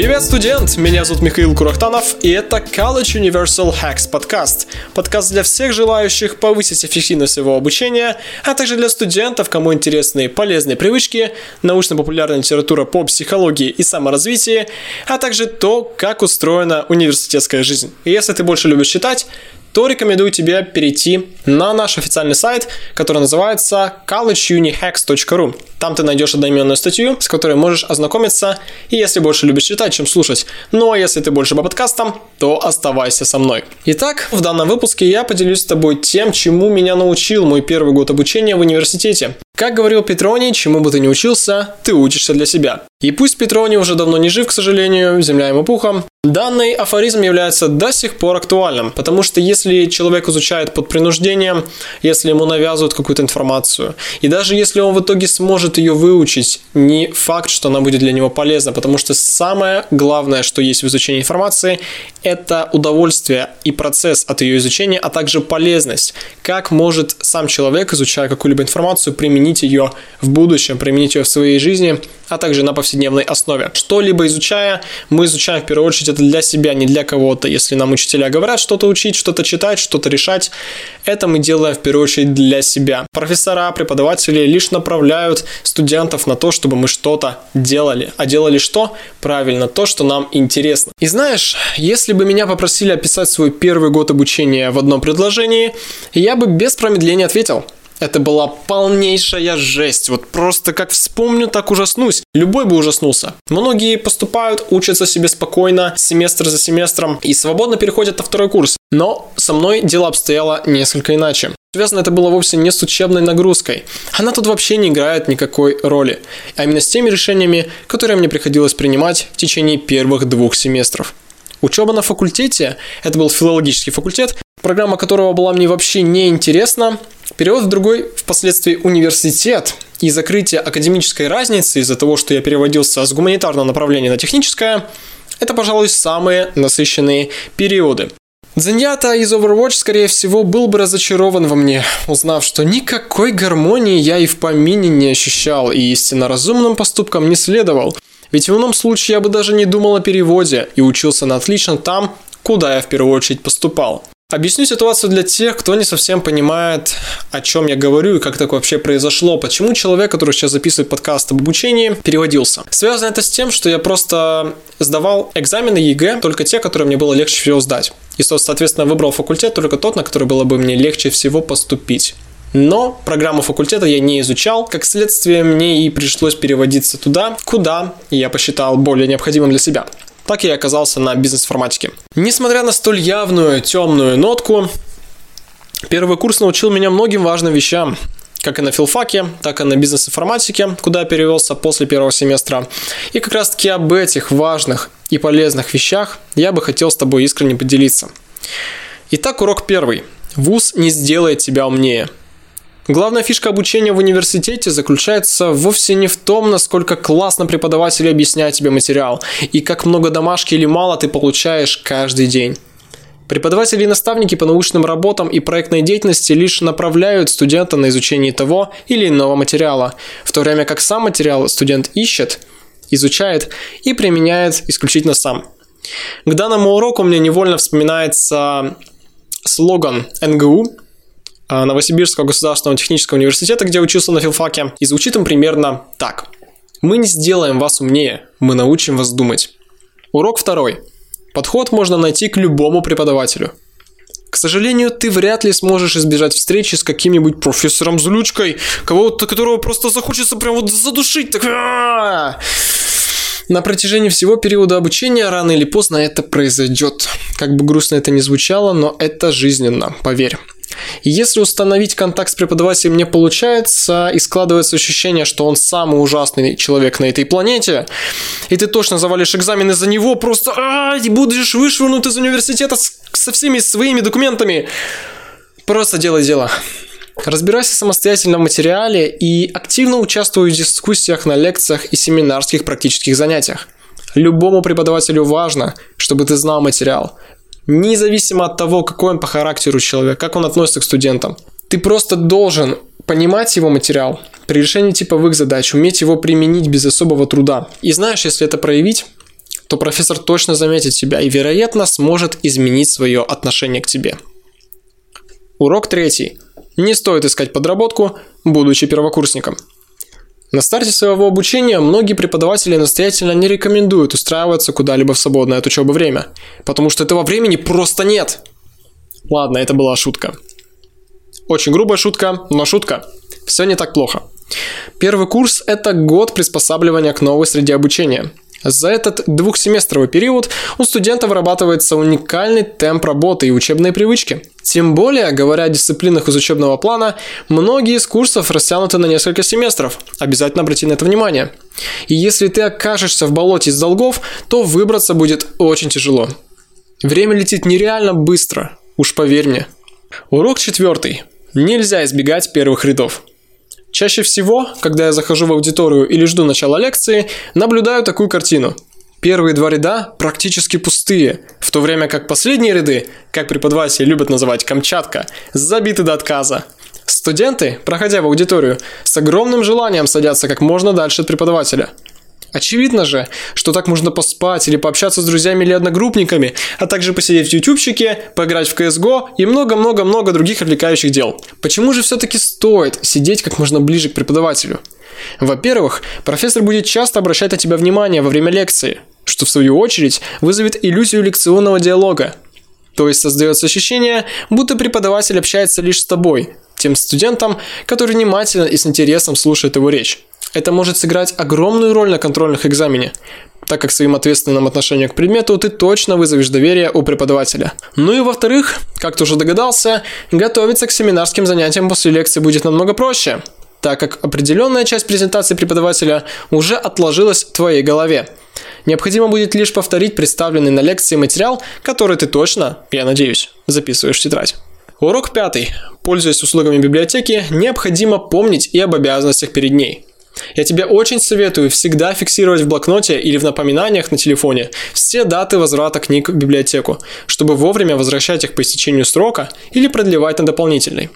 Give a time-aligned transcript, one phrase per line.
[0.00, 0.78] Привет, студент!
[0.78, 4.66] Меня зовут Михаил Курахтанов, и это College Universal Hacks подкаст.
[4.94, 10.78] Подкаст для всех желающих повысить эффективность своего обучения, а также для студентов, кому интересны полезные
[10.78, 14.68] привычки, научно-популярная литература по психологии и саморазвитии,
[15.06, 17.92] а также то, как устроена университетская жизнь.
[18.06, 19.26] И если ты больше любишь читать,
[19.72, 25.54] то рекомендую тебе перейти на наш официальный сайт, который называется collegeunihacks.ru.
[25.78, 28.58] Там ты найдешь одноименную статью, с которой можешь ознакомиться,
[28.90, 30.46] и если больше любишь читать, чем слушать.
[30.72, 33.64] Ну а если ты больше по подкастам, то оставайся со мной.
[33.86, 38.10] Итак, в данном выпуске я поделюсь с тобой тем, чему меня научил мой первый год
[38.10, 39.36] обучения в университете.
[39.56, 42.82] Как говорил Петроний, чему бы ты ни учился, ты учишься для себя.
[43.00, 47.68] И пусть Петроний уже давно не жив, к сожалению, земля ему пухом, данный афоризм является
[47.68, 51.64] до сих пор актуальным, потому что если человек изучает под принуждением,
[52.02, 57.10] если ему навязывают какую-то информацию, и даже если он в итоге сможет ее выучить, не
[57.10, 61.20] факт, что она будет для него полезна, потому что самое главное, что есть в изучении
[61.20, 61.80] информации,
[62.22, 66.12] это удовольствие и процесс от ее изучения, а также полезность.
[66.42, 69.90] Как может сам человек, изучая какую-либо информацию, применить ее
[70.20, 73.70] в будущем, применить ее в своей жизни, а также на повседневной основе.
[73.74, 77.46] Что-либо изучая, мы изучаем в первую очередь это для себя, не для кого-то.
[77.46, 80.50] Если нам учителя говорят что-то учить, что-то читать, что-то решать,
[81.04, 83.06] это мы делаем в первую очередь для себя.
[83.12, 88.12] Профессора, преподаватели лишь направляют студентов на то, чтобы мы что-то делали.
[88.16, 88.96] А делали что?
[89.20, 90.92] Правильно, то, что нам интересно.
[90.98, 95.74] И знаешь, если бы меня попросили описать свой первый год обучения в одном предложении,
[96.12, 97.64] я бы без промедления ответил–
[98.00, 100.08] это была полнейшая жесть.
[100.08, 102.22] Вот просто как вспомню, так ужаснусь.
[102.34, 103.34] Любой бы ужаснулся.
[103.48, 108.76] Многие поступают, учатся себе спокойно, семестр за семестром и свободно переходят на второй курс.
[108.90, 111.52] Но со мной дело обстояло несколько иначе.
[111.72, 113.84] Связано это было вовсе не с учебной нагрузкой.
[114.14, 116.20] Она тут вообще не играет никакой роли.
[116.56, 121.14] А именно с теми решениями, которые мне приходилось принимать в течение первых двух семестров.
[121.60, 126.98] Учеба на факультете, это был филологический факультет, программа которого была мне вообще не интересна,
[127.36, 133.12] перевод в другой впоследствии университет и закрытие академической разницы из-за того, что я переводился с
[133.12, 134.86] гуманитарного направления на техническое,
[135.38, 138.10] это, пожалуй, самые насыщенные периоды.
[138.56, 144.18] Зеньята из Overwatch, скорее всего, был бы разочарован во мне, узнав, что никакой гармонии я
[144.18, 147.96] и в помине не ощущал, и истинно разумным поступкам не следовал.
[148.32, 151.76] Ведь в ином случае я бы даже не думал о переводе и учился на отлично
[151.78, 154.04] там, куда я в первую очередь поступал.
[154.30, 156.94] Объясню ситуацию для тех, кто не совсем понимает,
[157.32, 159.38] о чем я говорю и как так вообще произошло.
[159.38, 162.62] Почему человек, который сейчас записывает подкаст об обучении, переводился.
[162.70, 167.12] Связано это с тем, что я просто сдавал экзамены ЕГЭ, только те, которые мне было
[167.12, 167.92] легче всего сдать.
[168.18, 172.14] И, соответственно, выбрал факультет только тот, на который было бы мне легче всего поступить.
[172.52, 178.28] Но программу факультета я не изучал, как следствие мне и пришлось переводиться туда, куда я
[178.28, 179.86] посчитал более необходимым для себя
[180.30, 181.90] так я оказался на бизнес-информатике.
[182.14, 184.68] Несмотря на столь явную темную нотку,
[185.88, 187.96] первый курс научил меня многим важным вещам,
[188.40, 192.68] как и на филфаке, так и на бизнес-информатике, куда я перевелся после первого семестра.
[193.12, 197.24] И как раз таки об этих важных и полезных вещах я бы хотел с тобой
[197.24, 198.08] искренне поделиться.
[199.10, 200.04] Итак, урок первый.
[200.36, 202.08] ВУЗ не сделает тебя умнее–
[202.90, 208.70] Главная фишка обучения в университете заключается вовсе не в том, насколько классно преподаватели объясняют тебе
[208.70, 212.56] материал и как много домашки или мало ты получаешь каждый день.
[213.28, 218.72] Преподаватели и наставники по научным работам и проектной деятельности лишь направляют студента на изучение того
[218.88, 222.40] или иного материала, в то время как сам материал студент ищет,
[222.90, 223.50] изучает
[223.84, 225.44] и применяет исключительно сам.
[226.24, 228.74] К данному уроку мне невольно вспоминается
[229.44, 230.80] слоган НГУ
[231.50, 236.26] Новосибирского государственного технического университета, где учился на филфаке, и звучит он примерно так.
[236.82, 239.50] Мы не сделаем вас умнее, мы научим вас думать.
[240.12, 240.80] Урок второй.
[241.34, 243.52] Подход можно найти к любому преподавателю.
[244.30, 249.90] К сожалению, ты вряд ли сможешь избежать встречи с каким-нибудь профессором Злючкой, кого-то, которого просто
[249.90, 251.30] захочется прям вот задушить.
[251.30, 252.40] Так...
[253.48, 257.08] На протяжении всего периода обучения рано или поздно это произойдет.
[257.36, 260.38] Как бы грустно это ни звучало, но это жизненно, поверь.
[261.02, 267.00] Если установить контакт с преподавателем не получается, и складывается ощущение, что он самый ужасный человек
[267.00, 267.86] на этой планете,
[268.48, 273.58] и ты точно завалишь экзамен из-за него, просто а, будешь вышвырнут из университета со всеми
[273.58, 274.68] своими документами,
[275.66, 276.50] просто делай дело.
[277.24, 283.68] Разбирайся самостоятельно в материале и активно участвуй в дискуссиях на лекциях и семинарских практических занятиях.
[284.14, 287.18] Любому преподавателю важно, чтобы ты знал материал,
[287.70, 291.36] независимо от того, какой он по характеру человек, как он относится к студентам.
[291.68, 297.26] Ты просто должен понимать его материал при решении типовых задач, уметь его применить без особого
[297.26, 297.68] труда.
[297.82, 299.06] И знаешь, если это проявить,
[299.68, 304.18] то профессор точно заметит тебя и, вероятно, сможет изменить свое отношение к тебе.
[305.58, 306.38] Урок третий.
[306.76, 309.56] Не стоит искать подработку, будучи первокурсником.
[310.52, 315.92] На старте своего обучения многие преподаватели настоятельно не рекомендуют устраиваться куда-либо в свободное от учебы
[315.92, 316.26] время,
[316.64, 318.40] потому что этого времени просто нет.
[319.28, 320.34] Ладно, это была шутка.
[321.46, 323.06] Очень грубая шутка, но шутка.
[323.46, 324.24] Все не так плохо.
[324.98, 328.32] Первый курс– это год приспосабливания к новой среде обучения.
[328.64, 334.49] За этот двухсеместровый период у студента вырабатывается уникальный темп работы и учебные привычки.
[334.62, 337.16] Тем более, говоря о дисциплинах из учебного плана,
[337.48, 339.98] многие из курсов растянуты на несколько семестров.
[340.18, 341.52] Обязательно обрати на это внимание.
[342.08, 346.28] И если ты окажешься в болоте из долгов, то выбраться будет очень тяжело.
[347.02, 349.66] Время летит нереально быстро, уж поверь мне.
[350.28, 351.22] Урок четвертый.
[351.54, 353.22] Нельзя избегать первых рядов.
[353.92, 358.76] Чаще всего, когда я захожу в аудиторию или жду начала лекции, наблюдаю такую картину.
[359.20, 364.64] Первые два ряда практически пустые, в то время как последние ряды, как преподаватели любят называть
[364.64, 366.64] Камчатка, забиты до отказа.
[367.04, 371.90] Студенты, проходя в аудиторию, с огромным желанием садятся как можно дальше от преподавателя–
[372.52, 377.48] Очевидно же, что так можно поспать или пообщаться с друзьями или одногруппниками, а также посидеть
[377.48, 381.40] в ютубчике, поиграть в CSGO и много-много-много других отвлекающих дел.
[381.62, 384.80] Почему же все-таки стоит сидеть как можно ближе к преподавателю?
[385.38, 389.00] Во-первых, профессор будет часто обращать на тебя внимание во время лекции,
[389.30, 392.34] что в свою очередь вызовет иллюзию лекционного диалога.
[392.96, 398.76] То есть создается ощущение, будто преподаватель общается лишь с тобой, тем студентом, который внимательно и
[398.76, 400.24] с интересом слушает его речь.
[400.52, 403.12] Это может сыграть огромную роль на контрольных экзамене,
[403.66, 407.72] так как своим ответственным отношением к предмету ты точно вызовешь доверие у преподавателя.
[407.94, 410.02] Ну и во-вторых, как ты уже догадался,
[410.32, 413.42] готовиться к семинарским занятиям после лекции будет намного проще,
[413.80, 418.28] так как определенная часть презентации преподавателя уже отложилась в твоей голове.
[418.86, 424.22] Необходимо будет лишь повторить представленный на лекции материал, который ты точно, я надеюсь, записываешь в
[424.22, 424.56] тетрадь.
[425.00, 425.70] Урок пятый.
[426.02, 430.06] Пользуясь услугами библиотеки, необходимо помнить и об обязанностях перед ней–
[430.54, 435.58] я тебе очень советую всегда фиксировать в блокноте или в напоминаниях на телефоне все даты
[435.58, 441.10] возврата книг в библиотеку, чтобы вовремя возвращать их по истечению срока или продлевать на дополнительный.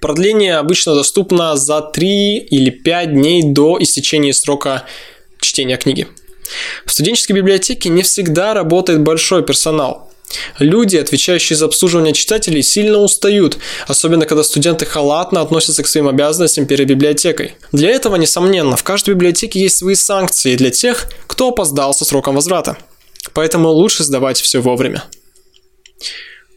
[0.00, 4.84] Продление обычно доступно за 3 или 5 дней до истечения срока
[5.40, 6.08] чтения книги.
[6.84, 10.08] В студенческой библиотеке не всегда работает большой персонал–
[10.58, 16.66] Люди, отвечающие за обслуживание читателей, сильно устают, особенно когда студенты халатно относятся к своим обязанностям
[16.66, 17.54] перед библиотекой.
[17.72, 22.34] Для этого, несомненно, в каждой библиотеке есть свои санкции для тех, кто опоздал со сроком
[22.34, 22.76] возврата.
[23.34, 25.04] Поэтому лучше сдавать все вовремя.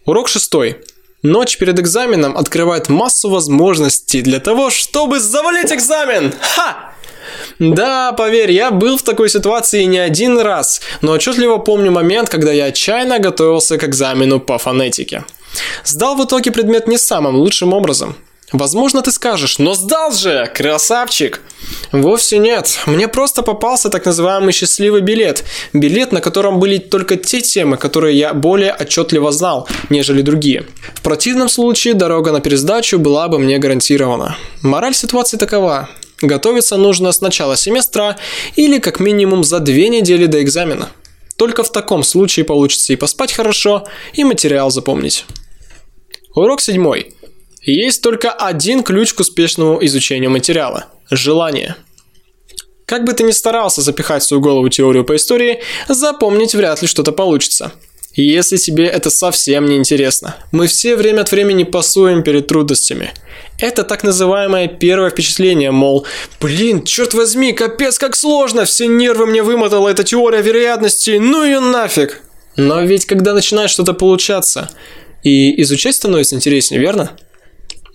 [0.05, 0.77] Урок шестой.
[1.25, 6.31] Ночь перед экзаменом открывает массу возможностей для того, чтобы завалить экзамен!
[6.39, 6.93] Ха!
[7.57, 12.51] Да, поверь, я был в такой ситуации не один раз, но отчетливо помню момент, когда
[12.51, 15.23] я отчаянно готовился к экзамену по фонетике.
[15.83, 18.15] Сдал в итоге предмет не самым лучшим образом.
[18.55, 21.41] Возможно, ты скажешь, но сдал же, красавчик!
[21.91, 25.43] Вовсе нет, мне просто попался так называемый счастливый билет.
[25.73, 30.65] Билет, на котором были только те темы, которые я более отчетливо знал, нежели другие.
[30.93, 34.37] В противном случае дорога на пересдачу была бы мне гарантирована.
[34.61, 35.89] Мораль ситуации такова.
[36.21, 38.15] Готовиться нужно с начала семестра
[38.55, 40.87] или как минимум за две недели до экзамена.
[41.35, 45.25] Только в таком случае получится и поспать хорошо, и материал запомнить.
[46.35, 47.15] Урок седьмой.
[47.65, 51.75] Есть только один ключ к успешному изучению материала– желание.
[52.85, 56.87] Как бы ты ни старался запихать в свою голову теорию по истории, запомнить вряд ли
[56.87, 57.73] что-то получится–
[58.15, 60.37] если тебе это совсем не интересно.
[60.51, 63.11] Мы все время от времени пасуем перед трудностями.
[63.59, 66.05] Это так называемое первое впечатление, мол,
[66.39, 71.59] блин, черт возьми, капец как сложно, все нервы мне вымотала эта теория вероятности, ну ее
[71.59, 72.21] нафиг.
[72.55, 74.69] Но ведь когда начинает что-то получаться,
[75.23, 77.11] и изучать становится интереснее, верно?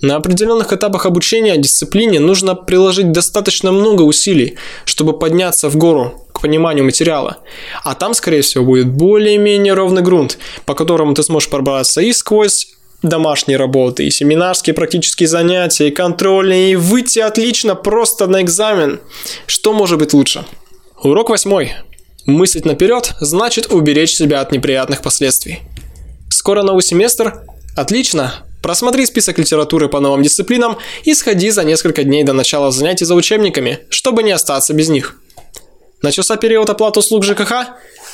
[0.00, 6.40] На определенных этапах обучения дисциплине нужно приложить достаточно много усилий, чтобы подняться в гору к
[6.40, 7.38] пониманию материала.
[7.84, 12.68] А там, скорее всего, будет более-менее ровный грунт, по которому ты сможешь пробраться и сквозь
[13.02, 19.00] домашние работы, и семинарские практические занятия, и контрольные, и выйти отлично просто на экзамен.
[19.46, 20.44] Что может быть лучше?
[21.02, 21.72] Урок восьмой.
[22.24, 25.60] Мыслить наперед значит уберечь себя от неприятных последствий.
[26.30, 27.42] Скоро новый семестр?
[27.76, 33.04] Отлично, Просмотри список литературы по новым дисциплинам и сходи за несколько дней до начала занятий
[33.04, 35.16] за учебниками, чтобы не остаться без них.
[36.02, 37.52] Начался период оплаты услуг ЖКХ?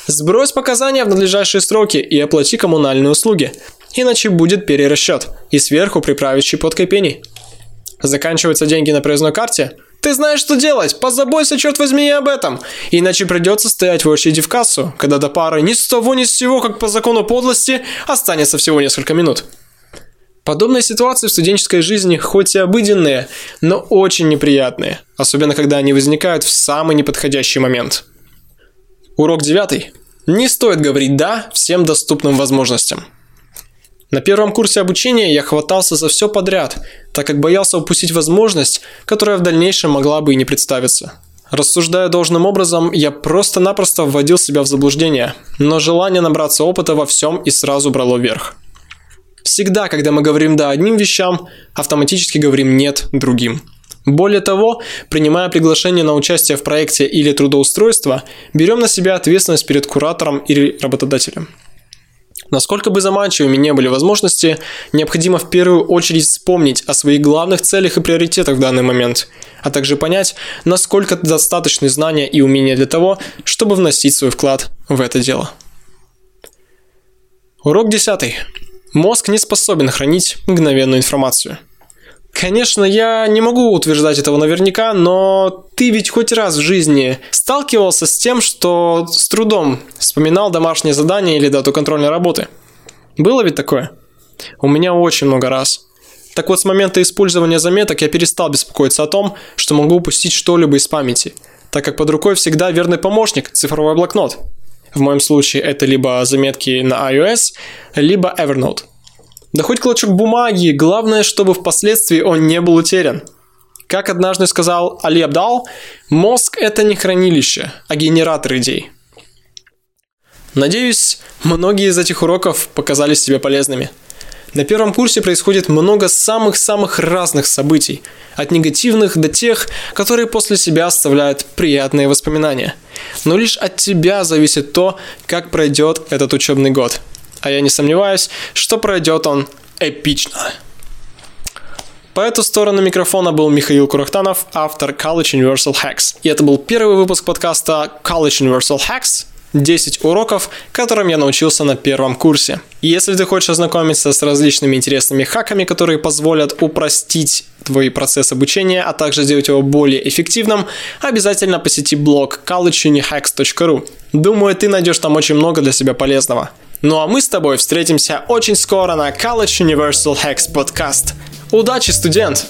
[0.07, 3.51] Сбрось показания в надлежащие сроки и оплати коммунальные услуги,
[3.95, 7.23] иначе будет перерасчет и сверху приправить щепоткой пений.
[8.01, 9.77] Заканчиваются деньги на проездной карте?
[10.01, 12.61] Ты знаешь, что делать, позаботься, черт возьми, и об этом.
[12.91, 16.37] Иначе придется стоять в очереди в кассу, когда до пары ни с того ни с
[16.37, 19.43] сего, как по закону подлости, останется всего несколько минут.
[20.47, 23.27] Подобные ситуации в студенческой жизни хоть и обыденные,
[23.59, 28.05] но очень неприятные, особенно когда они возникают в самый неподходящий момент.
[29.17, 29.91] Урок девятый.
[30.25, 33.03] Не стоит говорить «да» всем доступным возможностям.
[34.09, 36.77] На первом курсе обучения я хватался за все подряд,
[37.11, 41.19] так как боялся упустить возможность, которая в дальнейшем могла бы и не представиться.
[41.51, 47.43] Рассуждая должным образом, я просто-напросто вводил себя в заблуждение, но желание набраться опыта во всем
[47.43, 48.55] и сразу брало верх–
[49.47, 53.61] Всегда, когда мы говорим «да» одним вещам, автоматически говорим «нет» другим.
[54.05, 58.23] Более того, принимая приглашение на участие в проекте или трудоустройство,
[58.53, 61.47] берем на себя ответственность перед куратором или работодателем.
[62.51, 64.57] Насколько бы заманчивыми не были возможности,
[64.91, 69.29] необходимо в первую очередь вспомнить о своих главных целях и приоритетах в данный момент,
[69.63, 70.35] а также понять,
[70.65, 75.51] насколько достаточны знания и умения для того, чтобы вносить свой вклад в это дело.
[77.63, 78.35] Урок 10.
[78.97, 81.59] Мозг не способен хранить мгновенную информацию.
[82.31, 88.07] Конечно, я не могу утверждать этого наверняка, но ты ведь хоть раз в жизни сталкивался
[88.07, 92.47] с тем, что с трудом вспоминал домашнее задание или дату контрольной работы.
[93.17, 93.91] Было ведь такое?
[94.59, 95.81] У меня очень много раз.
[96.33, 100.75] Так вот, с момента использования заметок я перестал беспокоиться о том, что могу упустить что-либо
[100.75, 101.35] из памяти,
[101.69, 104.39] так как под рукой всегда верный помощник– цифровой блокнот–
[104.97, 107.53] в моем случае это либо заметки на iOS,
[107.95, 108.83] либо Evernote.
[109.53, 113.23] Да хоть клочок бумаги, главное, чтобы впоследствии он не был утерян.
[113.87, 115.67] Как однажды сказал Али Абдал,
[116.09, 118.91] мозг– это не хранилище, а генератор идей.
[120.53, 123.89] Надеюсь, многие из этих уроков показались тебе полезными–
[124.53, 128.01] на первом курсе происходит много самых-самых разных событий,
[128.35, 132.75] от негативных до тех, которые после себя оставляют приятные воспоминания.
[133.25, 137.01] Но лишь от тебя зависит то, как пройдет этот учебный год.
[137.41, 139.47] А я не сомневаюсь, что пройдет он
[139.79, 140.53] эпично.
[142.13, 146.15] По эту сторону микрофона был Михаил Курахтанов, автор College Universal Hacks.
[146.23, 151.75] И это был первый выпуск подкаста College Universal Hacks– 10 уроков, которым я научился на
[151.75, 152.59] первом курсе.
[152.81, 158.93] Если ты хочешь ознакомиться с различными интересными хаками, которые позволят упростить твой процесс обучения, а
[158.93, 160.65] также сделать его более эффективным,
[161.01, 163.87] обязательно посети блог collegeunihacks.ru.
[164.13, 166.51] Думаю, ты найдешь там очень много для себя полезного.
[166.81, 171.13] Ну а мы с тобой встретимся очень скоро на College Universal Hacks Podcast.
[171.51, 172.45] Удачи, студент!